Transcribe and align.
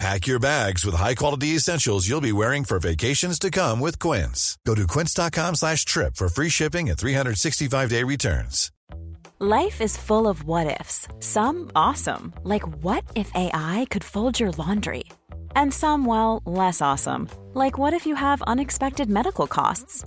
Pack 0.00 0.26
your 0.26 0.38
bags 0.38 0.86
with 0.86 0.94
high-quality 0.94 1.48
essentials 1.48 2.08
you'll 2.08 2.22
be 2.22 2.32
wearing 2.32 2.64
for 2.64 2.78
vacations 2.78 3.38
to 3.38 3.50
come 3.50 3.80
with 3.80 3.98
Quince. 3.98 4.56
Go 4.64 4.74
to 4.74 4.86
quince.com 4.86 5.56
slash 5.56 5.84
trip 5.84 6.16
for 6.16 6.30
free 6.30 6.48
shipping 6.48 6.88
and 6.88 6.98
365-day 6.98 8.02
returns. 8.04 8.72
Life 9.40 9.82
is 9.82 9.98
full 9.98 10.26
of 10.26 10.42
what-ifs. 10.44 11.06
Some 11.18 11.70
awesome, 11.76 12.32
like 12.44 12.66
what 12.82 13.04
if 13.14 13.30
AI 13.34 13.86
could 13.90 14.02
fold 14.02 14.40
your 14.40 14.52
laundry? 14.52 15.04
And 15.54 15.72
some, 15.72 16.06
well, 16.06 16.40
less 16.46 16.80
awesome, 16.80 17.28
like 17.52 17.76
what 17.76 17.92
if 17.92 18.06
you 18.06 18.14
have 18.14 18.40
unexpected 18.42 19.10
medical 19.10 19.46
costs? 19.46 20.06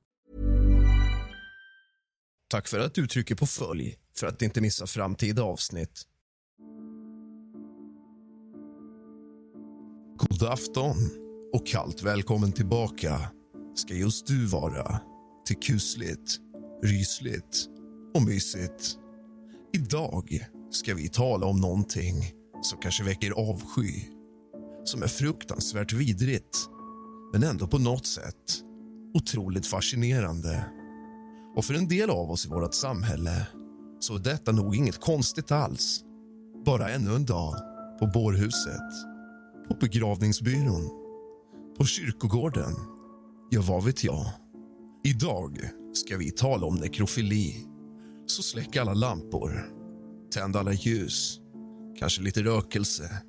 Tack 2.51 2.67
för 2.67 2.79
att 2.79 2.93
du 2.93 3.07
trycker 3.07 3.35
på 3.35 3.45
följ 3.45 3.95
för 4.17 4.27
att 4.27 4.41
inte 4.41 4.61
missa 4.61 4.87
framtida 4.87 5.43
avsnitt. 5.43 6.01
God 10.17 10.43
afton 10.43 10.95
och 11.53 11.67
kallt 11.67 12.03
välkommen 12.03 12.51
tillbaka 12.51 13.31
ska 13.75 13.93
just 13.93 14.27
du 14.27 14.45
vara 14.45 14.99
till 15.45 15.55
kusligt, 15.55 16.37
rysligt 16.83 17.67
och 18.15 18.21
mysigt. 18.21 18.97
Idag 19.73 20.47
ska 20.71 20.95
vi 20.95 21.09
tala 21.09 21.45
om 21.45 21.61
någonting 21.61 22.15
som 22.61 22.79
kanske 22.79 23.03
väcker 23.03 23.31
avsky 23.31 24.01
som 24.83 25.03
är 25.03 25.07
fruktansvärt 25.07 25.93
vidrigt, 25.93 26.57
men 27.33 27.43
ändå 27.43 27.67
på 27.67 27.77
något 27.77 28.05
sätt 28.05 28.61
otroligt 29.13 29.67
fascinerande. 29.67 30.80
Och 31.55 31.65
för 31.65 31.73
en 31.73 31.87
del 31.87 32.09
av 32.09 32.31
oss 32.31 32.45
i 32.45 32.49
vårt 32.49 32.73
samhälle 32.73 33.47
så 33.99 34.15
är 34.15 34.19
detta 34.19 34.51
nog 34.51 34.75
inget 34.75 34.99
konstigt 34.99 35.51
alls. 35.51 36.03
Bara 36.65 36.89
ännu 36.89 37.15
en 37.15 37.25
dag 37.25 37.55
på 37.99 38.07
bårhuset, 38.07 38.91
på 39.67 39.75
begravningsbyrån, 39.79 40.89
på 41.77 41.85
kyrkogården. 41.85 42.73
Ja, 43.49 43.61
vad 43.67 43.83
vet 43.83 44.03
jag? 44.03 44.25
Idag 45.03 45.59
ska 45.93 46.17
vi 46.17 46.31
tala 46.31 46.65
om 46.65 46.75
nekrofili. 46.75 47.67
Så 48.25 48.43
släck 48.43 48.77
alla 48.77 48.93
lampor, 48.93 49.65
tänd 50.33 50.55
alla 50.55 50.73
ljus, 50.73 51.39
kanske 51.99 52.21
lite 52.21 52.43
rökelse 52.43 53.21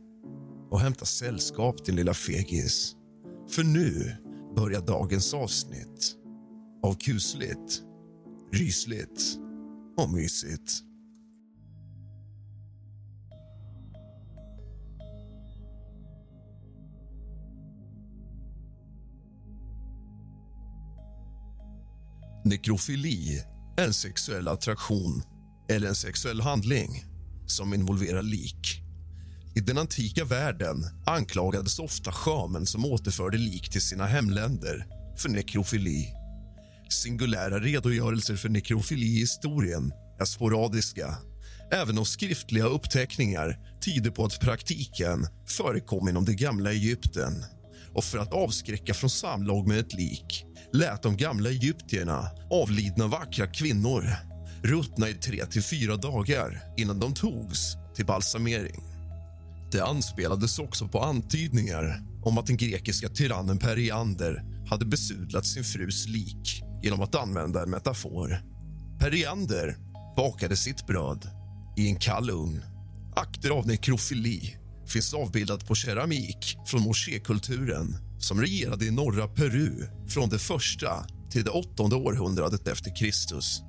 och 0.70 0.80
hämta 0.80 1.04
sällskap 1.04 1.84
din 1.84 1.96
lilla 1.96 2.14
fegis. 2.14 2.96
För 3.50 3.62
nu 3.64 4.16
börjar 4.56 4.80
dagens 4.80 5.34
avsnitt 5.34 6.16
av 6.82 6.94
kusligt 6.94 7.82
rysligt 8.52 9.38
och 9.96 10.10
mysigt. 10.10 10.82
Nekrofili 22.44 23.42
är 23.76 23.84
en 23.84 23.94
sexuell 23.94 24.48
attraktion 24.48 25.22
eller 25.68 25.88
en 25.88 25.94
sexuell 25.94 26.40
handling 26.40 27.04
som 27.46 27.74
involverar 27.74 28.22
lik. 28.22 28.82
I 29.54 29.60
den 29.60 29.78
antika 29.78 30.24
världen 30.24 30.84
anklagades 31.06 31.78
ofta 31.78 32.12
schamen 32.12 32.66
som 32.66 32.84
återförde 32.84 33.38
lik 33.38 33.70
till 33.70 33.82
sina 33.82 34.06
hemländer 34.06 34.86
för 35.18 35.28
nekrofili. 35.28 36.21
Singulära 36.92 37.58
redogörelser 37.58 38.36
för 38.36 38.48
nekrofili 38.48 39.06
i 39.06 39.20
historien 39.20 39.92
är 40.20 40.24
sporadiska 40.24 41.16
även 41.72 41.98
om 41.98 42.04
skriftliga 42.04 42.64
uppteckningar 42.64 43.58
tyder 43.84 44.10
på 44.10 44.24
att 44.24 44.40
praktiken 44.40 45.26
förekom 45.48 46.08
inom 46.08 46.24
det 46.24 46.34
gamla 46.34 46.72
Egypten. 46.72 47.44
Och 47.94 48.04
För 48.04 48.18
att 48.18 48.32
avskräcka 48.32 48.94
från 48.94 49.10
samlag 49.10 49.68
med 49.68 49.78
ett 49.78 49.94
lik 49.94 50.44
lät 50.72 51.02
de 51.02 51.16
gamla 51.16 51.50
egyptierna 51.50 52.30
avlidna 52.50 53.06
vackra 53.06 53.46
kvinnor 53.46 54.04
ruttna 54.62 55.08
i 55.08 55.14
tre 55.14 55.46
till 55.46 55.62
fyra 55.62 55.96
dagar 55.96 56.62
innan 56.76 57.00
de 57.00 57.14
togs 57.14 57.76
till 57.96 58.06
balsamering. 58.06 58.82
Det 59.72 59.80
anspelades 59.80 60.58
också 60.58 60.88
på 60.88 61.00
antydningar 61.00 62.02
om 62.24 62.38
att 62.38 62.46
den 62.46 62.56
grekiska 62.56 63.08
tyrannen 63.08 63.58
Periander 63.58 64.44
hade 64.68 64.84
besudlat 64.84 65.46
sin 65.46 65.64
frus 65.64 66.08
lik 66.08 66.62
genom 66.82 67.00
att 67.00 67.14
använda 67.14 67.62
en 67.62 67.70
metafor. 67.70 68.42
Periander 68.98 69.76
bakade 70.16 70.56
sitt 70.56 70.86
bröd 70.86 71.28
i 71.76 71.88
en 71.88 71.96
kall 71.96 72.30
ugn. 72.30 72.64
Akter 73.16 73.50
av 73.50 73.66
nekrofili 73.66 74.56
finns 74.86 75.14
avbildat 75.14 75.66
på 75.66 75.74
keramik 75.74 76.58
från 76.66 76.82
moskékulturen 76.82 77.96
som 78.18 78.40
regerade 78.40 78.84
i 78.84 78.90
norra 78.90 79.28
Peru 79.28 79.86
från 80.08 80.28
det 80.28 80.38
första 80.38 81.06
till 81.30 81.44
det 81.44 81.50
åttonde 81.50 81.96
århundradet 81.96 82.68
efter 82.68 82.96
Kristus. 82.96 83.60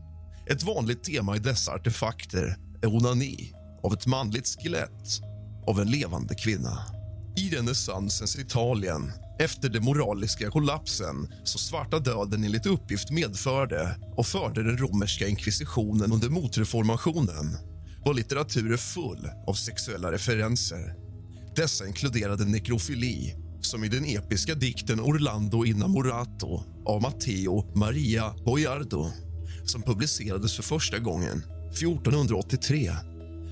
Ett 0.50 0.64
vanligt 0.64 1.04
tema 1.04 1.36
i 1.36 1.40
dessa 1.40 1.72
artefakter 1.72 2.58
är 2.82 2.96
onani 2.96 3.54
av 3.84 3.94
ett 3.94 4.08
manligt 4.08 4.48
skelett 4.48 5.22
av 5.68 5.80
en 5.80 5.92
levande 5.92 6.36
kvinna. 6.36 6.93
I 7.36 7.50
renässansens 7.50 8.40
Italien 8.40 9.12
efter 9.40 9.70
den 9.70 9.84
moraliska 9.84 10.50
kollapsen 10.50 11.16
som 11.44 11.60
svarta 11.60 12.00
döden 12.00 12.44
enligt 12.44 12.66
uppgift 12.66 13.12
medförde 13.12 13.96
och 14.18 14.28
förde 14.28 14.64
den 14.64 14.78
romerska 14.78 15.28
inkvisitionen 15.28 16.12
under 16.12 16.30
motreformationen 16.30 17.58
var 18.06 18.14
litteraturen 18.14 18.78
full 18.78 19.30
av 19.48 19.54
sexuella 19.54 20.12
referenser. 20.12 20.96
Dessa 21.56 21.88
inkluderade 21.88 22.46
nekrofili 22.46 23.36
som 23.62 23.84
i 23.84 23.88
den 23.88 24.06
episka 24.06 24.56
dikten 24.56 25.00
Orlando 25.00 25.66
innamorato 25.66 26.64
av 26.86 27.02
Matteo 27.02 27.76
Maria 27.76 28.34
Boiardo 28.46 29.12
som 29.66 29.82
publicerades 29.82 30.56
för 30.56 30.64
första 30.64 31.00
gången 31.00 31.44
1483. 31.72 32.92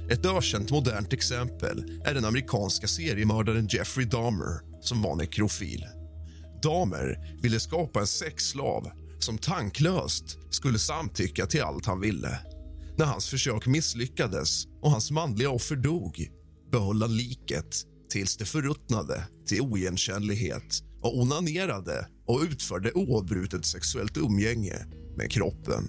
Ett 0.09 0.25
ökänt 0.25 0.71
modernt 0.71 1.13
exempel 1.13 2.01
är 2.05 2.13
den 2.13 2.25
amerikanska 2.25 2.87
seriemördaren 2.87 3.67
Jeffrey 3.67 4.05
Dahmer 4.05 4.81
som 4.81 5.01
var 5.01 5.15
nekrofil. 5.15 5.85
Dahmer 6.63 7.37
ville 7.41 7.59
skapa 7.59 7.99
en 7.99 8.07
sexslav 8.07 8.91
som 9.19 9.37
tanklöst 9.37 10.37
skulle 10.49 10.79
samtycka 10.79 11.45
till 11.45 11.61
allt 11.61 11.85
han 11.85 12.01
ville. 12.01 12.39
När 12.97 13.05
hans 13.05 13.27
försök 13.27 13.67
misslyckades 13.67 14.65
och 14.81 14.91
hans 14.91 15.11
manliga 15.11 15.49
offer 15.49 15.75
dog 15.75 16.29
behöll 16.71 17.01
han 17.01 17.17
liket 17.17 17.85
tills 18.09 18.37
det 18.37 18.45
förruttnade 18.45 19.27
till 19.47 19.61
oigenkännlighet 19.61 20.83
och 21.01 21.19
onanerade 21.19 22.07
och 22.25 22.41
utförde 22.41 22.91
oavbrutet 22.91 23.65
sexuellt 23.65 24.17
umgänge 24.17 24.85
med 25.17 25.31
kroppen. 25.31 25.87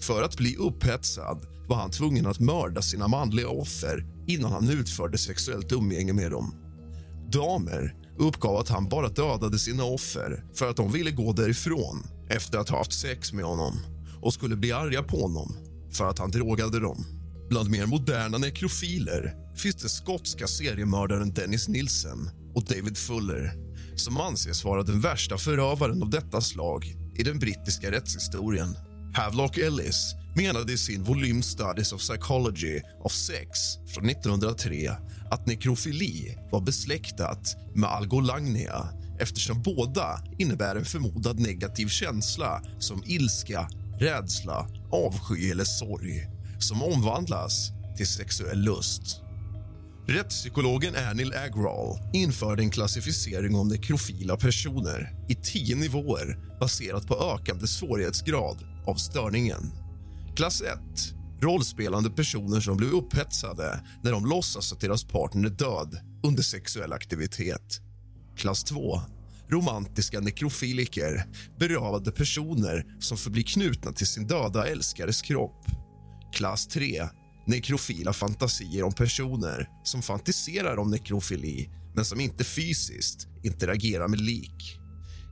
För 0.00 0.22
att 0.22 0.36
bli 0.36 0.56
upphetsad 0.56 1.53
var 1.68 1.76
han 1.76 1.90
tvungen 1.90 2.26
att 2.26 2.40
mörda 2.40 2.82
sina 2.82 3.08
manliga 3.08 3.48
offer 3.48 4.06
innan 4.26 4.52
han 4.52 4.68
utförde 4.68 5.18
sexuellt 5.18 5.72
umgänge 5.72 6.12
med 6.12 6.30
dem. 6.30 6.54
Damer 7.32 7.94
uppgav 8.18 8.56
att 8.56 8.68
han 8.68 8.88
bara 8.88 9.08
dödade 9.08 9.58
sina 9.58 9.84
offer 9.84 10.44
för 10.54 10.70
att 10.70 10.76
de 10.76 10.92
ville 10.92 11.10
gå 11.10 11.32
därifrån 11.32 12.06
efter 12.30 12.58
att 12.58 12.68
ha 12.68 12.78
haft 12.78 12.92
sex 12.92 13.32
med 13.32 13.44
honom 13.44 13.78
och 14.22 14.34
skulle 14.34 14.56
bli 14.56 14.72
arga 14.72 15.02
på 15.02 15.20
honom 15.20 15.56
för 15.92 16.10
att 16.10 16.18
han 16.18 16.30
drogade 16.30 16.80
dem. 16.80 17.06
Bland 17.48 17.70
mer 17.70 17.86
moderna 17.86 18.38
nekrofiler 18.38 19.34
finns 19.56 19.76
den 19.76 19.88
skotska 19.88 20.46
seriemördaren 20.46 21.32
Dennis 21.32 21.68
Nielsen 21.68 22.30
och 22.54 22.64
David 22.64 22.96
Fuller 22.96 23.64
som 23.96 24.20
anses 24.20 24.64
vara 24.64 24.82
den 24.82 25.00
värsta 25.00 25.38
förövaren 25.38 26.02
av 26.02 26.10
detta 26.10 26.40
slag 26.40 26.94
i 27.14 27.22
den 27.22 27.38
brittiska 27.38 27.90
rättshistorien. 27.90 28.76
Havelock 29.14 29.58
Ellis 29.58 30.14
menade 30.34 30.72
i 30.72 30.78
sin 30.78 31.02
volym 31.02 31.42
Studies 31.42 31.92
of 31.92 32.00
Psychology 32.00 32.80
of 33.00 33.12
Sex 33.12 33.48
från 33.94 34.08
1903 34.08 34.90
att 35.30 35.46
nekrofili 35.46 36.38
var 36.50 36.60
besläktat 36.60 37.56
med 37.74 37.90
algolagnia 37.90 38.88
eftersom 39.20 39.62
båda 39.62 40.24
innebär 40.38 40.76
en 40.76 40.84
förmodad 40.84 41.40
negativ 41.40 41.88
känsla 41.88 42.62
som 42.78 43.02
ilska, 43.06 43.68
rädsla, 44.00 44.68
avsky 44.92 45.50
eller 45.50 45.64
sorg 45.64 46.26
som 46.58 46.82
omvandlas 46.82 47.70
till 47.96 48.06
sexuell 48.06 48.60
lust. 48.60 49.20
Rättspsykologen 50.06 50.94
Anil 51.10 51.34
Agrawal 51.34 51.98
införde 52.12 52.62
en 52.62 52.70
klassificering 52.70 53.56
av 53.56 53.66
nekrofila 53.66 54.36
personer 54.36 55.14
i 55.28 55.34
tio 55.34 55.76
nivåer 55.76 56.38
baserat 56.60 57.06
på 57.06 57.34
ökande 57.34 57.66
svårighetsgrad 57.66 58.58
av 58.86 58.94
störningen. 58.94 59.83
Klass 60.36 60.60
1. 60.60 60.78
Rollspelande 61.40 62.10
personer 62.10 62.60
som 62.60 62.76
blir 62.76 62.94
upphetsade 62.94 63.80
när 64.02 64.12
de 64.12 64.26
låtsas 64.26 64.72
att 64.72 64.80
deras 64.80 65.04
partner 65.04 65.46
är 65.46 65.50
död 65.50 65.98
under 66.24 66.42
sexuell 66.42 66.92
aktivitet. 66.92 67.80
Klass 68.36 68.64
2. 68.64 69.00
Romantiska 69.48 70.20
nekrofiliker, 70.20 71.24
berövade 71.58 72.12
personer 72.12 72.84
som 73.00 73.16
förblir 73.16 73.42
knutna 73.42 73.92
till 73.92 74.06
sin 74.06 74.26
döda 74.26 74.66
älskares 74.66 75.22
kropp. 75.22 75.66
Klass 76.32 76.66
3. 76.66 77.08
Nekrofila 77.46 78.12
fantasier 78.12 78.82
om 78.82 78.92
personer 78.92 79.68
som 79.84 80.02
fantiserar 80.02 80.76
om 80.76 80.90
nekrofili 80.90 81.70
men 81.94 82.04
som 82.04 82.20
inte 82.20 82.44
fysiskt 82.44 83.28
interagerar 83.42 84.08
med 84.08 84.20
lik. 84.20 84.78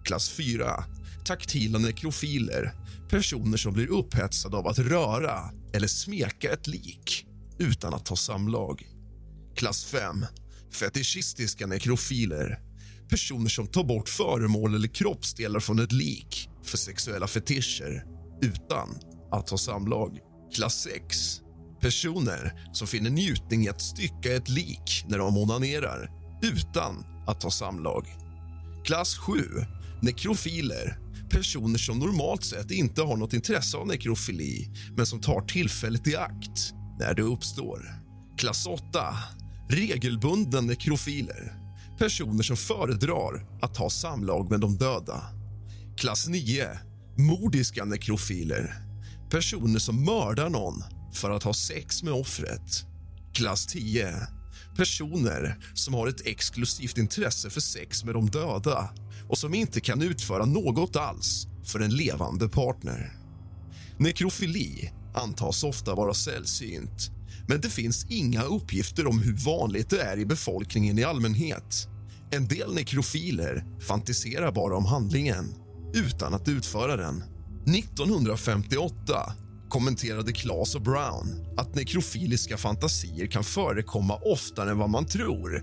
Klass 0.05 0.31
4. 0.31 0.85
Taktila 1.25 1.79
nekrofiler, 1.79 2.75
personer 3.11 3.57
som 3.57 3.73
blir 3.73 3.91
upphetsade 3.91 4.57
av 4.57 4.67
att 4.67 4.79
röra 4.79 5.51
eller 5.73 5.87
smeka 5.87 6.53
ett 6.53 6.67
lik 6.67 7.27
utan 7.59 7.95
att 7.95 8.09
ha 8.09 8.17
samlag. 8.17 8.87
Klass 9.57 9.85
5. 9.85 10.27
Fetischistiska 10.73 11.67
nekrofiler, 11.67 12.61
personer 13.09 13.49
som 13.49 13.67
tar 13.67 13.85
bort 13.85 14.09
föremål 14.09 14.75
eller 14.75 14.89
kroppsdelar 14.89 15.61
från 15.61 15.79
ett 15.79 15.93
lik 15.93 16.49
för 16.65 16.79
sexuella 16.79 17.27
fetischer 17.27 18.05
utan 18.43 18.89
att 19.31 19.51
ha 19.51 19.59
samlag. 19.59 20.19
Klass 20.55 20.83
6. 20.83 21.41
Personer 21.81 22.69
som 22.73 22.87
finner 22.87 23.11
njutning 23.11 23.65
i 23.65 23.69
att 23.69 23.83
stycka 23.83 24.37
ett 24.37 24.49
lik 24.49 25.05
när 25.09 25.19
de 25.19 25.37
onanerar 25.37 26.11
utan 26.43 27.05
att 27.27 27.43
ha 27.43 27.51
samlag. 27.51 28.07
Klass 28.85 29.17
7. 29.19 29.33
Nekrofiler. 30.03 31.02
Personer 31.33 31.79
som 31.79 31.99
normalt 31.99 32.45
sett 32.45 32.71
inte 32.71 33.03
har 33.03 33.17
något 33.17 33.33
intresse 33.33 33.77
av 33.77 33.87
nekrofili 33.87 34.71
men 34.97 35.07
som 35.07 35.21
tar 35.21 35.41
tillfället 35.41 36.07
i 36.07 36.17
akt 36.17 36.73
när 36.99 37.15
det 37.15 37.23
uppstår. 37.23 38.03
Klass 38.39 38.67
8. 38.67 38.83
Regelbundna 39.71 40.61
nekrofiler. 40.61 41.53
Personer 41.99 42.43
som 42.43 42.57
föredrar 42.57 43.47
att 43.63 43.77
ha 43.77 43.91
samlag 43.91 44.51
med 44.51 44.61
de 44.61 44.77
döda. 44.77 45.23
Klass 45.97 46.29
9. 46.29 46.69
Mordiska 47.19 47.85
nekrofiler. 47.85 48.75
Personer 49.31 49.79
som 49.79 50.05
mördar 50.05 50.49
någon 50.51 50.85
för 51.13 51.31
att 51.31 51.43
ha 51.43 51.55
sex 51.55 52.03
med 52.03 52.13
offret. 52.13 52.87
Klass 53.35 53.67
10. 53.67 54.15
Personer 54.77 55.59
som 55.75 55.95
har 55.95 56.09
ett 56.09 56.27
exklusivt 56.27 56.99
intresse 56.99 57.51
för 57.51 57.61
sex 57.61 58.05
med 58.05 58.15
de 58.15 58.31
döda 58.31 58.91
och 59.29 59.39
som 59.39 59.55
inte 59.55 59.81
kan 59.81 60.03
utföra 60.03 60.45
något 60.45 60.97
alls 60.97 61.47
för 61.65 61.81
en 61.81 61.91
levande 61.91 62.49
partner. 62.49 63.13
Nekrofili 63.99 64.91
antas 65.15 65.65
ofta 65.65 65.95
vara 65.95 66.15
sällsynt 66.15 67.11
men 67.49 67.61
det 67.61 67.69
finns 67.71 68.07
inga 68.09 68.43
uppgifter 68.43 69.07
om 69.07 69.19
hur 69.19 69.37
vanligt 69.37 69.91
det 69.91 70.03
är 70.03 70.19
i 70.19 70.27
befolkningen 70.27 70.99
i 70.99 71.05
allmänhet. 71.05 71.89
En 72.31 72.49
del 72.49 72.75
nekrofiler 72.75 73.65
fantiserar 73.81 74.53
bara 74.53 74.77
om 74.77 74.85
handlingen 74.85 75.55
utan 75.95 76.35
att 76.35 76.49
utföra 76.49 76.97
den. 76.97 77.25
1958 77.67 79.33
kommenterade 79.69 80.33
Claes 80.33 80.75
och 80.75 80.83
Brown 80.83 81.47
att 81.57 81.75
nekrofiliska 81.75 82.57
fantasier 82.57 83.27
kan 83.27 83.45
förekomma 83.45 84.17
oftare 84.17 84.71
än 84.71 84.79
vad 84.79 84.91
man 84.91 85.07
tror. 85.07 85.63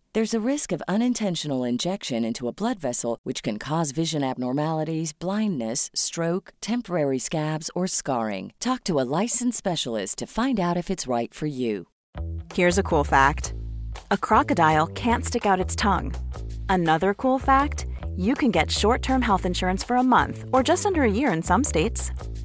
There's 0.13 0.33
a 0.33 0.41
risk 0.41 0.73
of 0.73 0.83
unintentional 0.89 1.63
injection 1.63 2.25
into 2.25 2.49
a 2.49 2.51
blood 2.51 2.81
vessel, 2.81 3.17
which 3.23 3.41
can 3.41 3.57
cause 3.57 3.91
vision 3.91 4.23
abnormalities, 4.25 5.13
blindness, 5.13 5.89
stroke, 5.95 6.51
temporary 6.59 7.17
scabs, 7.17 7.69
or 7.75 7.87
scarring. 7.87 8.51
Talk 8.59 8.83
to 8.85 8.99
a 8.99 9.07
licensed 9.21 9.57
specialist 9.57 10.17
to 10.17 10.27
find 10.27 10.59
out 10.59 10.75
if 10.75 10.89
it's 10.89 11.07
right 11.07 11.33
for 11.33 11.45
you. 11.45 11.87
Here's 12.53 12.77
a 12.77 12.83
cool 12.83 13.05
fact 13.05 13.53
a 14.09 14.17
crocodile 14.17 14.87
can't 14.87 15.23
stick 15.23 15.45
out 15.45 15.61
its 15.61 15.77
tongue. 15.77 16.13
Another 16.67 17.13
cool 17.13 17.39
fact 17.39 17.85
you 18.17 18.35
can 18.35 18.51
get 18.51 18.69
short 18.69 19.01
term 19.01 19.21
health 19.21 19.45
insurance 19.45 19.81
for 19.81 19.95
a 19.95 20.03
month 20.03 20.43
or 20.51 20.61
just 20.61 20.85
under 20.85 21.03
a 21.03 21.09
year 21.09 21.31
in 21.31 21.41
some 21.41 21.63
states. 21.63 22.11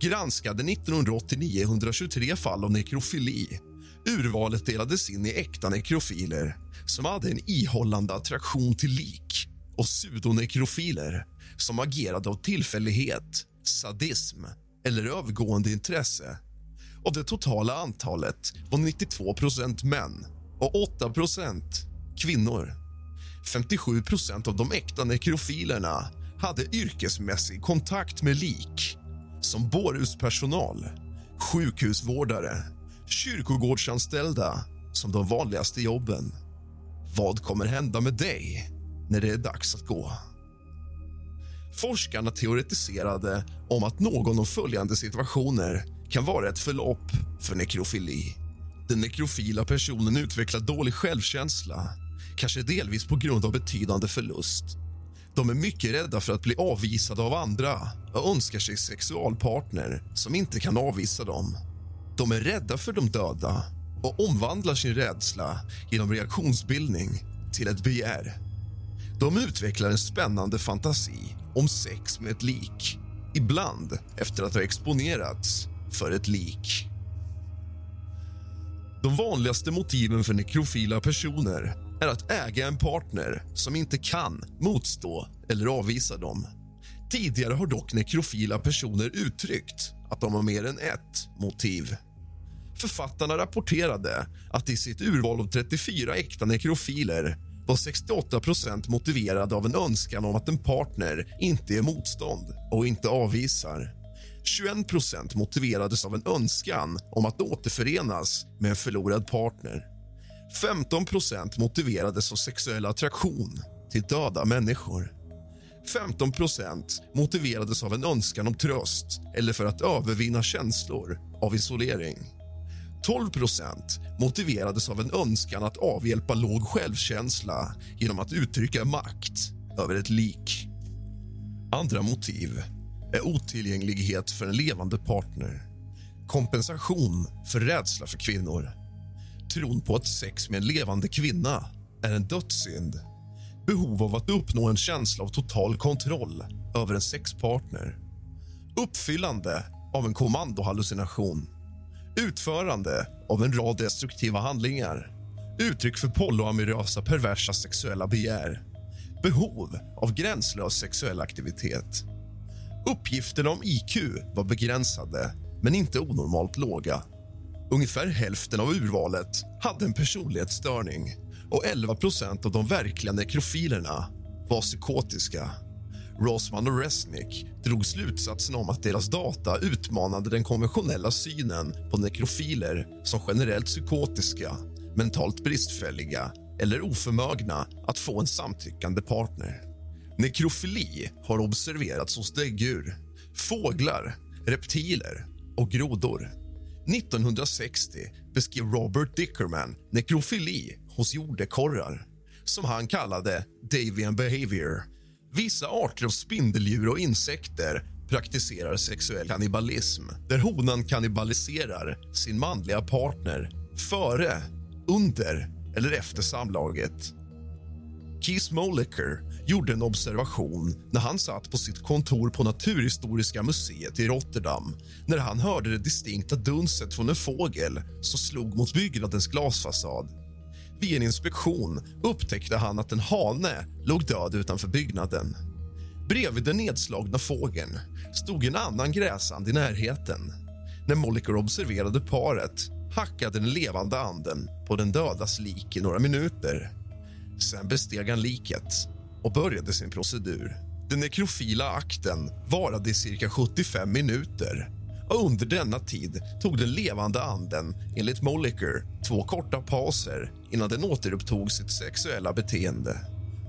granskade 0.00 0.72
1989 0.72 1.62
123 1.62 2.36
fall 2.36 2.64
av 2.64 2.70
nekrofili. 2.70 3.60
Urvalet 4.08 4.66
delades 4.66 5.10
in 5.10 5.26
i 5.26 5.30
äkta 5.30 5.68
nekrofiler 5.68 6.56
som 6.86 7.04
hade 7.04 7.30
en 7.30 7.50
ihållande 7.50 8.14
attraktion 8.14 8.76
till 8.76 8.90
lik 8.90 9.48
och 9.76 9.84
pseudonekrofiler 9.84 11.24
som 11.56 11.78
agerade 11.78 12.28
av 12.28 12.42
tillfällighet, 12.42 13.46
sadism 13.64 14.44
eller 14.86 15.04
övergående 15.04 15.72
intresse. 15.72 16.38
Av 17.04 17.12
det 17.12 17.24
totala 17.24 17.74
antalet 17.74 18.52
var 18.70 18.78
92% 18.78 19.84
män 19.84 20.26
och 20.60 21.00
8% 21.00 21.62
kvinnor. 22.16 22.72
57% 23.54 24.48
av 24.48 24.56
de 24.56 24.72
äkta 24.72 25.04
nekrofilerna 25.04 26.10
hade 26.38 26.76
yrkesmässig 26.76 27.62
kontakt 27.62 28.22
med 28.22 28.36
lik 28.36 28.96
som 29.40 29.68
bårhuspersonal, 29.68 30.88
sjukhusvårdare, 31.38 32.56
kyrkogårdsanställda 33.06 34.64
som 34.92 35.12
de 35.12 35.28
vanligaste 35.28 35.82
jobben. 35.82 36.32
Vad 37.16 37.42
kommer 37.42 37.66
hända 37.66 38.00
med 38.00 38.14
dig 38.14 38.70
när 39.08 39.20
det 39.20 39.28
är 39.28 39.36
dags 39.36 39.74
att 39.74 39.86
gå? 39.86 40.12
Forskarna 41.76 42.30
teoretiserade 42.30 43.44
om 43.68 43.84
att 43.84 44.00
någon 44.00 44.38
av 44.38 44.44
följande 44.44 44.96
situationer 44.96 45.84
kan 46.08 46.24
vara 46.24 46.48
ett 46.48 46.58
förlopp 46.58 47.10
för 47.40 47.56
nekrofili. 47.56 48.36
Den 48.88 49.00
nekrofila 49.00 49.64
personen 49.64 50.16
utvecklar 50.16 50.60
dålig 50.60 50.94
självkänsla 50.94 51.88
kanske 52.36 52.62
delvis 52.62 53.06
på 53.06 53.16
grund 53.16 53.44
av 53.44 53.52
betydande 53.52 54.08
förlust. 54.08 54.64
De 55.34 55.50
är 55.50 55.54
mycket 55.54 55.92
rädda 55.92 56.20
för 56.20 56.32
att 56.32 56.42
bli 56.42 56.54
avvisade 56.58 57.22
av 57.22 57.34
andra 57.34 57.78
och 58.12 58.30
önskar 58.30 58.58
sig 58.58 58.76
sexualpartner 58.76 60.02
som 60.14 60.34
inte 60.34 60.60
kan 60.60 60.76
avvisa 60.76 61.24
dem. 61.24 61.56
De 62.16 62.32
är 62.32 62.40
rädda 62.40 62.78
för 62.78 62.92
de 62.92 63.10
döda 63.10 63.64
och 64.02 64.28
omvandlar 64.28 64.74
sin 64.74 64.94
rädsla 64.94 65.60
genom 65.90 66.12
reaktionsbildning 66.12 67.10
till 67.52 67.68
ett 67.68 67.84
begär. 67.84 68.38
De 69.18 69.38
utvecklar 69.38 69.90
en 69.90 69.98
spännande 69.98 70.58
fantasi 70.58 71.36
om 71.54 71.68
sex 71.68 72.20
med 72.20 72.32
ett 72.32 72.42
lik 72.42 72.98
ibland 73.34 73.98
efter 74.16 74.42
att 74.42 74.54
ha 74.54 74.62
exponerats 74.62 75.68
för 75.90 76.10
ett 76.10 76.28
lik. 76.28 76.86
De 79.02 79.16
vanligaste 79.16 79.70
motiven 79.70 80.24
för 80.24 80.34
nekrofila 80.34 81.00
personer 81.00 81.89
är 82.00 82.08
att 82.08 82.30
äga 82.30 82.66
en 82.66 82.78
partner 82.78 83.42
som 83.54 83.76
inte 83.76 83.98
kan 83.98 84.42
motstå 84.60 85.28
eller 85.48 85.66
avvisa 85.66 86.16
dem. 86.16 86.46
Tidigare 87.10 87.54
har 87.54 87.66
dock 87.66 87.92
nekrofila 87.92 88.58
personer 88.58 89.10
uttryckt 89.14 89.94
att 90.10 90.20
de 90.20 90.34
har 90.34 90.42
mer 90.42 90.64
än 90.64 90.78
ett 90.78 91.40
motiv. 91.40 91.96
Författarna 92.80 93.38
rapporterade 93.38 94.26
att 94.50 94.68
i 94.68 94.76
sitt 94.76 95.00
urval 95.00 95.40
av 95.40 95.46
34 95.46 96.14
äkta 96.14 96.44
nekrofiler 96.44 97.36
var 97.66 97.76
68% 97.76 98.90
motiverade 98.90 99.54
av 99.54 99.66
en 99.66 99.74
önskan 99.74 100.24
om 100.24 100.34
att 100.34 100.48
en 100.48 100.58
partner 100.58 101.36
inte 101.40 101.74
är 101.74 101.82
motstånd 101.82 102.46
och 102.70 102.86
inte 102.86 103.08
avvisar. 103.08 103.94
21% 104.60 105.36
motiverades 105.36 106.04
av 106.04 106.14
en 106.14 106.22
önskan 106.26 106.98
om 107.10 107.26
att 107.26 107.40
återförenas 107.40 108.46
med 108.60 108.70
en 108.70 108.76
förlorad 108.76 109.26
partner. 109.26 109.99
15% 110.52 111.60
motiverades 111.60 112.32
av 112.32 112.36
sexuell 112.36 112.86
attraktion 112.86 113.62
till 113.90 114.02
döda 114.02 114.44
människor. 114.44 115.12
15% 115.94 116.84
motiverades 117.14 117.82
av 117.82 117.94
en 117.94 118.04
önskan 118.04 118.46
om 118.46 118.54
tröst 118.54 119.20
eller 119.36 119.52
för 119.52 119.64
att 119.64 119.80
övervinna 119.80 120.42
känslor 120.42 121.18
av 121.42 121.54
isolering. 121.54 122.18
12% 123.06 124.20
motiverades 124.20 124.88
av 124.88 125.00
en 125.00 125.14
önskan 125.14 125.64
att 125.64 125.76
avhjälpa 125.76 126.34
låg 126.34 126.62
självkänsla 126.62 127.74
genom 127.98 128.18
att 128.18 128.32
uttrycka 128.32 128.84
makt 128.84 129.52
över 129.78 129.94
ett 129.94 130.10
lik. 130.10 130.68
Andra 131.72 132.02
motiv 132.02 132.62
är 133.12 133.26
otillgänglighet 133.26 134.30
för 134.30 134.46
en 134.46 134.56
levande 134.56 134.98
partner 134.98 135.70
kompensation 136.30 137.26
för 137.46 137.60
rädsla 137.60 138.06
för 138.06 138.18
kvinnor 138.18 138.79
tron 139.50 139.80
på 139.80 139.96
att 139.96 140.06
sex 140.06 140.50
med 140.50 140.58
en 140.58 140.66
levande 140.66 141.08
kvinna 141.08 141.64
är 142.02 142.12
en 142.12 142.26
dödssynd. 142.28 143.00
Behov 143.66 144.02
av 144.02 144.16
att 144.16 144.30
uppnå 144.30 144.68
en 144.68 144.76
känsla 144.76 145.24
av 145.24 145.28
total 145.28 145.76
kontroll 145.76 146.44
över 146.76 146.94
en 146.94 147.00
sexpartner. 147.00 147.98
Uppfyllande 148.76 149.64
av 149.94 150.06
en 150.06 150.14
kommandohallucination. 150.14 151.48
Utförande 152.16 153.06
av 153.28 153.44
en 153.44 153.52
rad 153.52 153.76
destruktiva 153.76 154.40
handlingar. 154.40 155.10
Uttryck 155.58 155.98
för 155.98 156.08
polyamorösa 156.08 157.02
perversa 157.02 157.52
sexuella 157.52 158.06
begär. 158.06 158.62
Behov 159.22 159.78
av 159.96 160.14
gränslös 160.14 160.74
sexuell 160.74 161.20
aktivitet. 161.20 162.04
Uppgifterna 162.86 163.50
om 163.50 163.62
IQ 163.62 163.96
var 164.34 164.44
begränsade, 164.44 165.34
men 165.62 165.74
inte 165.74 166.00
onormalt 166.00 166.56
låga. 166.56 167.02
Ungefär 167.72 168.06
hälften 168.06 168.60
av 168.60 168.70
urvalet 168.70 169.42
hade 169.60 169.84
en 169.84 169.92
personlighetsstörning 169.92 171.16
och 171.50 171.64
11% 171.64 172.46
av 172.46 172.52
de 172.52 172.66
verkliga 172.66 173.12
nekrofilerna 173.12 174.06
var 174.48 174.60
psykotiska. 174.60 175.50
Rosman 176.20 176.68
och 176.68 176.78
Resnick 176.78 177.46
drog 177.64 177.86
slutsatsen 177.86 178.54
om 178.54 178.70
att 178.70 178.82
deras 178.82 179.06
data 179.06 179.58
utmanade 179.58 180.30
den 180.30 180.44
konventionella 180.44 181.10
synen 181.10 181.74
på 181.90 181.98
nekrofiler 181.98 182.86
som 183.04 183.20
generellt 183.28 183.66
psykotiska, 183.66 184.56
mentalt 184.96 185.44
bristfälliga 185.44 186.32
eller 186.60 186.80
oförmögna 186.80 187.66
att 187.86 187.98
få 187.98 188.20
en 188.20 188.26
samtyckande 188.26 189.02
partner. 189.02 189.62
Nekrofili 190.18 191.10
har 191.24 191.38
observerats 191.38 192.16
hos 192.16 192.32
däggdjur, 192.32 192.96
fåglar, 193.34 194.16
reptiler 194.46 195.26
och 195.56 195.70
grodor. 195.70 196.39
1960 196.86 197.98
beskrev 198.34 198.64
Robert 198.64 199.16
Dickerman 199.16 199.76
nekrofili 199.92 200.78
hos 200.96 201.14
jordekorrar 201.14 202.06
som 202.44 202.64
han 202.64 202.86
kallade 202.86 203.44
Davian 203.70 204.16
behavior. 204.16 204.82
Vissa 205.32 205.66
arter 205.66 206.04
av 206.06 206.10
spindeldjur 206.10 206.88
och 206.88 206.98
insekter 206.98 207.82
praktiserar 208.08 208.76
sexuell 208.76 209.28
kannibalism 209.28 210.02
där 210.28 210.38
honan 210.38 210.84
kannibaliserar 210.84 211.98
sin 212.12 212.38
manliga 212.38 212.82
partner 212.82 213.50
före, 213.90 214.42
under 214.88 215.50
eller 215.76 215.92
efter 215.92 216.22
samlaget. 216.22 217.14
Keith 218.20 218.54
Moliker 218.54 219.29
gjorde 219.50 219.72
en 219.72 219.82
observation 219.82 220.74
när 220.90 221.00
han 221.00 221.18
satt 221.18 221.50
på 221.50 221.58
sitt 221.58 221.82
kontor 221.82 222.30
på 222.30 222.44
Naturhistoriska 222.44 223.42
museet 223.42 224.00
i 224.00 224.08
Rotterdam 224.08 224.76
när 225.06 225.18
han 225.18 225.40
hörde 225.40 225.70
det 225.70 225.78
distinkta 225.78 226.36
dunset 226.36 226.94
från 226.94 227.08
en 227.08 227.14
fågel 227.14 227.80
som 228.00 228.18
slog 228.18 228.56
mot 228.56 228.74
byggnadens 228.74 229.26
glasfasad. 229.26 230.08
Vid 230.80 230.96
en 230.96 231.02
inspektion 231.02 231.80
upptäckte 232.02 232.56
han 232.56 232.78
att 232.78 232.92
en 232.92 233.00
hane 233.00 233.66
låg 233.84 234.06
död 234.06 234.34
utanför 234.34 234.68
byggnaden. 234.68 235.36
Bredvid 236.08 236.44
den 236.44 236.56
nedslagna 236.56 237.18
fågeln 237.18 237.78
stod 238.14 238.44
en 238.44 238.56
annan 238.56 238.92
gräsand 238.92 239.48
i 239.48 239.52
närheten. 239.52 240.32
När 240.88 240.94
Moliker 240.94 241.36
observerade 241.36 242.00
paret 242.00 242.70
hackade 242.94 243.38
den 243.38 243.50
levande 243.50 244.00
anden 244.00 244.48
på 244.66 244.76
den 244.76 244.92
dödas 244.92 245.40
lik 245.40 245.76
i 245.76 245.80
några 245.80 245.98
minuter. 245.98 246.70
Sen 247.50 247.68
besteg 247.68 248.10
han 248.10 248.20
liket 248.20 248.88
och 249.22 249.32
började 249.32 249.72
sin 249.72 249.90
procedur. 249.90 250.56
Den 250.90 251.00
nekrofila 251.00 251.70
akten 251.70 252.30
varade 252.46 252.90
i 252.90 252.94
cirka 252.94 253.30
75 253.30 253.92
minuter 253.92 254.70
och 255.10 255.26
under 255.26 255.46
denna 255.46 255.78
tid 255.78 256.20
tog 256.40 256.58
den 256.58 256.72
levande 256.72 257.22
anden 257.22 257.74
enligt 257.96 258.22
Moliker 258.22 258.84
två 259.08 259.24
korta 259.24 259.62
pauser 259.62 260.32
innan 260.50 260.68
den 260.68 260.84
återupptog 260.84 261.52
sitt 261.52 261.72
sexuella 261.72 262.32
beteende. 262.32 263.00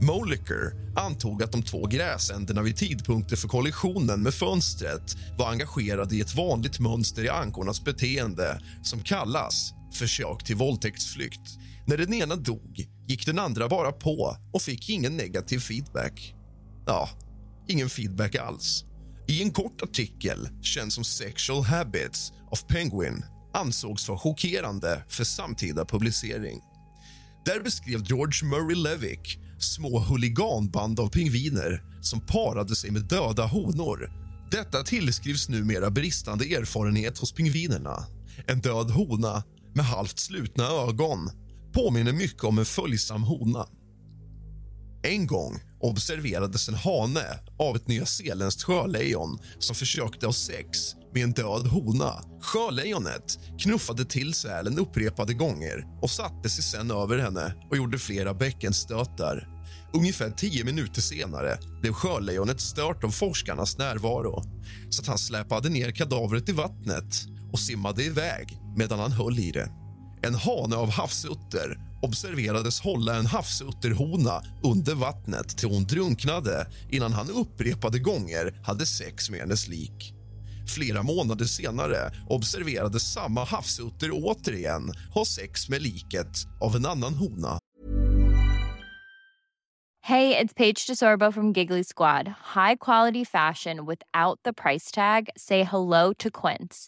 Moliker 0.01 0.73
antog 0.95 1.43
att 1.43 1.51
de 1.51 1.63
två 1.63 1.85
gräsänderna 1.85 2.61
vid 2.61 2.75
tidpunkten 2.75 3.37
för 3.37 3.47
kollisionen 3.47 4.23
med 4.23 4.33
fönstret 4.33 5.15
var 5.37 5.49
engagerade 5.49 6.15
i 6.15 6.21
ett 6.21 6.35
vanligt 6.35 6.79
mönster 6.79 7.23
i 7.23 7.29
ankornas 7.29 7.83
beteende 7.83 8.61
som 8.83 8.99
kallas 8.99 9.73
försök 9.93 10.43
till 10.43 10.55
våldtäktsflykt. 10.55 11.57
När 11.85 11.97
den 11.97 12.13
ena 12.13 12.35
dog 12.35 12.87
gick 13.11 13.25
den 13.25 13.39
andra 13.39 13.69
bara 13.69 13.91
på 13.91 14.37
och 14.53 14.61
fick 14.61 14.89
ingen 14.89 15.17
negativ 15.17 15.59
feedback. 15.59 16.35
Ja, 16.85 17.09
ingen 17.67 17.89
feedback 17.89 18.35
alls. 18.35 18.85
I 19.27 19.43
en 19.43 19.51
kort 19.51 19.81
artikel 19.81 20.49
känd 20.61 20.93
som 20.93 21.03
Sexual 21.03 21.63
Habits 21.63 22.33
of 22.51 22.67
Penguin 22.67 23.25
ansågs 23.53 24.07
vara 24.07 24.19
chockerande 24.19 25.03
för 25.09 25.23
samtida 25.23 25.85
publicering. 25.85 26.59
Där 27.45 27.59
beskrev 27.59 28.03
George 28.03 28.49
Murray 28.49 28.75
Levick 28.75 29.39
små 29.59 29.99
huliganband 29.99 30.99
av 30.99 31.09
pingviner 31.09 31.83
som 32.01 32.19
parade 32.19 32.75
sig 32.75 32.91
med 32.91 33.01
döda 33.07 33.45
honor. 33.45 34.11
Detta 34.51 34.83
tillskrivs 34.83 35.49
numera 35.49 35.89
bristande 35.89 36.45
erfarenhet 36.45 37.17
hos 37.17 37.31
pingvinerna. 37.31 38.05
En 38.47 38.59
död 38.59 38.91
hona 38.91 39.43
med 39.75 39.85
halvt 39.85 40.19
slutna 40.19 40.63
ögon 40.63 41.29
påminner 41.73 42.13
mycket 42.13 42.43
om 42.43 42.59
en 42.59 42.65
följsam 42.65 43.23
hona. 43.23 43.67
En 45.03 45.27
gång 45.27 45.59
observerades 45.79 46.69
en 46.69 46.75
hane 46.75 47.25
av 47.59 47.75
ett 47.75 47.87
nyzeeländskt 47.87 48.63
sjölejon 48.63 49.39
som 49.59 49.75
försökte 49.75 50.25
ha 50.25 50.33
sex 50.33 50.95
med 51.13 51.23
en 51.23 51.31
död 51.31 51.67
hona. 51.67 52.13
Sjölejonet 52.41 53.39
knuffade 53.59 54.05
till 54.05 54.33
sälen 54.33 54.79
upprepade 54.79 55.33
gånger 55.33 55.85
och 56.01 56.09
satte 56.09 56.49
sig 56.49 56.63
sen 56.63 56.91
över 56.91 57.17
henne 57.17 57.55
och 57.69 57.77
gjorde 57.77 57.99
flera 57.99 58.33
bäckenstötar. 58.33 59.47
Ungefär 59.93 60.29
tio 60.31 60.63
minuter 60.63 61.01
senare 61.01 61.57
blev 61.81 61.93
sjölejonet 61.93 62.61
stört 62.61 63.03
av 63.03 63.09
forskarnas 63.09 63.77
närvaro 63.77 64.43
så 64.89 65.01
att 65.01 65.07
han 65.07 65.17
släpade 65.17 65.69
ner 65.69 65.91
kadavret 65.91 66.49
i 66.49 66.51
vattnet 66.51 67.25
och 67.51 67.59
simmade 67.59 68.03
iväg 68.03 68.57
medan 68.77 68.99
han 68.99 69.11
höll 69.11 69.39
i 69.39 69.51
det. 69.51 69.80
En 70.27 70.35
hane 70.35 70.75
av 70.75 70.89
havsutter 70.89 71.77
observerades 72.01 72.81
hålla 72.81 73.15
en 73.15 73.25
havsutterhona 73.25 74.41
under 74.63 74.95
vattnet 74.95 75.57
till 75.57 75.69
hon 75.69 75.83
drunknade 75.83 76.65
innan 76.89 77.13
han 77.13 77.29
upprepade 77.29 77.99
gånger 77.99 78.59
hade 78.63 78.85
sex 78.85 79.29
med 79.29 79.39
hennes 79.39 79.67
lik. 79.67 80.13
Flera 80.75 81.03
månader 81.03 81.45
senare 81.45 82.11
observerades 82.29 83.13
samma 83.13 83.43
havsutter 83.43 84.09
återigen 84.13 84.93
ha 85.13 85.25
sex 85.25 85.69
med 85.69 85.81
liket 85.81 86.45
av 86.61 86.75
en 86.75 86.85
annan 86.85 87.13
hona. 87.13 87.57
Hej, 90.03 90.29
det 90.29 90.39
är 90.39 90.47
Paige 90.47 90.85
DeSorbo 90.87 91.31
från 91.31 91.53
Giggly 91.53 91.83
Squad. 91.83 92.27
High 92.27 92.75
quality 92.79 93.25
fashion 93.25 93.85
without 93.85 94.39
the 94.43 94.53
price 94.53 94.95
tag. 94.95 95.29
Say 95.35 95.63
hello 95.63 96.13
to 96.13 96.29
Quince. 96.31 96.87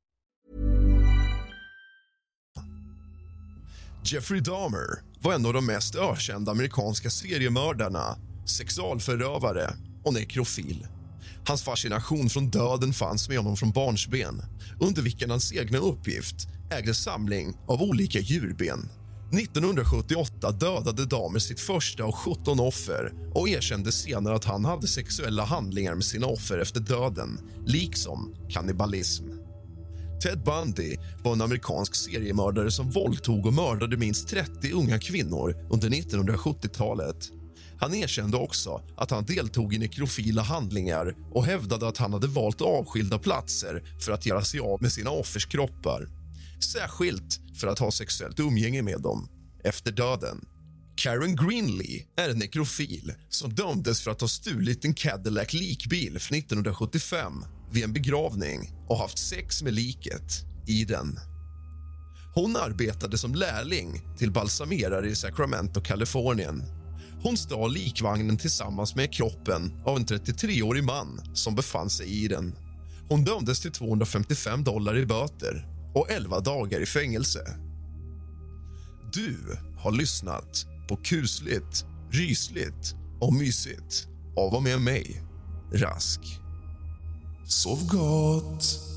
Jeffrey 4.03 4.41
Dahmer 4.41 5.03
var 5.21 5.33
en 5.33 5.45
av 5.45 5.53
de 5.53 5.65
mest 5.65 5.95
ökända 5.95 6.51
amerikanska 6.51 7.09
seriemördarna, 7.09 8.17
sexualförövare 8.45 9.73
och 10.03 10.13
nekrofil. 10.13 10.87
Hans 11.47 11.63
fascination 11.63 12.29
från 12.29 12.49
döden 12.49 12.93
fanns 12.93 13.29
med 13.29 13.37
honom 13.37 13.57
från 13.57 13.71
barnsben 13.71 14.41
under 14.79 15.01
vilken 15.01 15.29
hans 15.29 15.53
egna 15.53 15.77
uppgift 15.77 16.35
ägde 16.71 16.93
samling 16.93 17.57
av 17.67 17.81
olika 17.81 18.19
djurben. 18.19 18.89
1978 19.33 20.51
dödade 20.51 21.05
Dahmer 21.05 21.39
sitt 21.39 21.59
första 21.59 22.03
av 22.03 22.11
17 22.11 22.59
offer 22.59 23.13
och 23.33 23.49
erkände 23.49 23.91
senare 23.91 24.35
att 24.35 24.45
han 24.45 24.65
hade 24.65 24.87
sexuella 24.87 25.43
handlingar 25.43 25.95
med 25.95 26.05
sina 26.05 26.27
offer 26.27 26.57
efter 26.57 26.79
döden, 26.79 27.39
liksom 27.65 28.35
kannibalism. 28.49 29.40
Ted 30.21 30.43
Bundy 30.43 30.97
var 31.23 31.33
en 31.33 31.41
amerikansk 31.41 31.95
seriemördare 31.95 32.71
som 32.71 32.89
våldtog 32.89 33.45
och 33.45 33.53
mördade 33.53 33.97
minst 33.97 34.27
30 34.27 34.71
unga 34.71 34.99
kvinnor 34.99 35.55
under 35.71 35.89
1970-talet. 35.89 37.31
Han 37.79 37.93
erkände 37.93 38.37
också 38.37 38.81
att 38.97 39.11
han 39.11 39.25
deltog 39.25 39.73
i 39.73 39.77
nekrofila 39.77 40.41
handlingar 40.41 41.15
och 41.31 41.45
hävdade 41.45 41.87
att 41.87 41.97
han 41.97 42.13
hade 42.13 42.27
valt 42.27 42.61
avskilda 42.61 43.19
platser 43.19 43.83
för 44.05 44.11
att 44.11 44.25
göra 44.25 44.43
sig 44.43 44.59
av 44.59 44.81
med 44.81 44.91
sina 44.91 45.09
offers 45.09 45.45
kroppar. 45.45 46.07
Särskilt 46.73 47.39
för 47.55 47.67
att 47.67 47.79
ha 47.79 47.91
sexuellt 47.91 48.39
umgänge 48.39 48.81
med 48.81 49.01
dem 49.01 49.29
efter 49.63 49.91
döden. 49.91 50.45
Karen 50.95 51.35
Greenlee 51.35 52.05
är 52.17 52.29
en 52.29 52.39
nekrofil 52.39 53.13
som 53.29 53.53
dömdes 53.53 54.01
för 54.01 54.11
att 54.11 54.21
ha 54.21 54.27
stulit 54.27 54.85
en 54.85 54.93
Cadillac 54.93 55.53
likbil 55.53 56.19
från 56.19 56.37
1975 56.37 57.33
vid 57.71 57.83
en 57.83 57.93
begravning 57.93 58.71
och 58.87 58.97
haft 58.97 59.17
sex 59.17 59.63
med 59.63 59.73
liket 59.73 60.45
i 60.67 60.85
den. 60.85 61.19
Hon 62.33 62.55
arbetade 62.55 63.17
som 63.17 63.35
lärling 63.35 64.01
till 64.17 64.31
balsamerare 64.31 65.09
i 65.09 65.15
Sacramento, 65.15 65.81
Kalifornien. 65.81 66.63
Hon 67.23 67.37
stal 67.37 67.73
likvagnen 67.73 68.37
tillsammans 68.37 68.95
med 68.95 69.13
kroppen 69.13 69.81
av 69.85 69.97
en 69.97 70.05
33-årig 70.05 70.83
man 70.83 71.21
som 71.33 71.55
befann 71.55 71.89
sig 71.89 72.23
i 72.23 72.27
den. 72.27 72.55
Hon 73.09 73.23
dömdes 73.23 73.59
till 73.61 73.71
255 73.71 74.63
dollar 74.63 74.97
i 74.97 75.05
böter 75.05 75.67
och 75.95 76.11
11 76.11 76.39
dagar 76.39 76.79
i 76.79 76.85
fängelse. 76.85 77.39
Du 79.13 79.37
har 79.77 79.91
lyssnat 79.91 80.65
på 80.89 80.95
kusligt, 80.95 81.85
rysligt 82.11 82.95
och 83.19 83.33
mysigt 83.33 84.07
av 84.37 84.53
och 84.53 84.63
med 84.63 84.81
mig, 84.81 85.23
Rask. 85.73 86.40
of 87.65 87.87
God. 87.87 88.90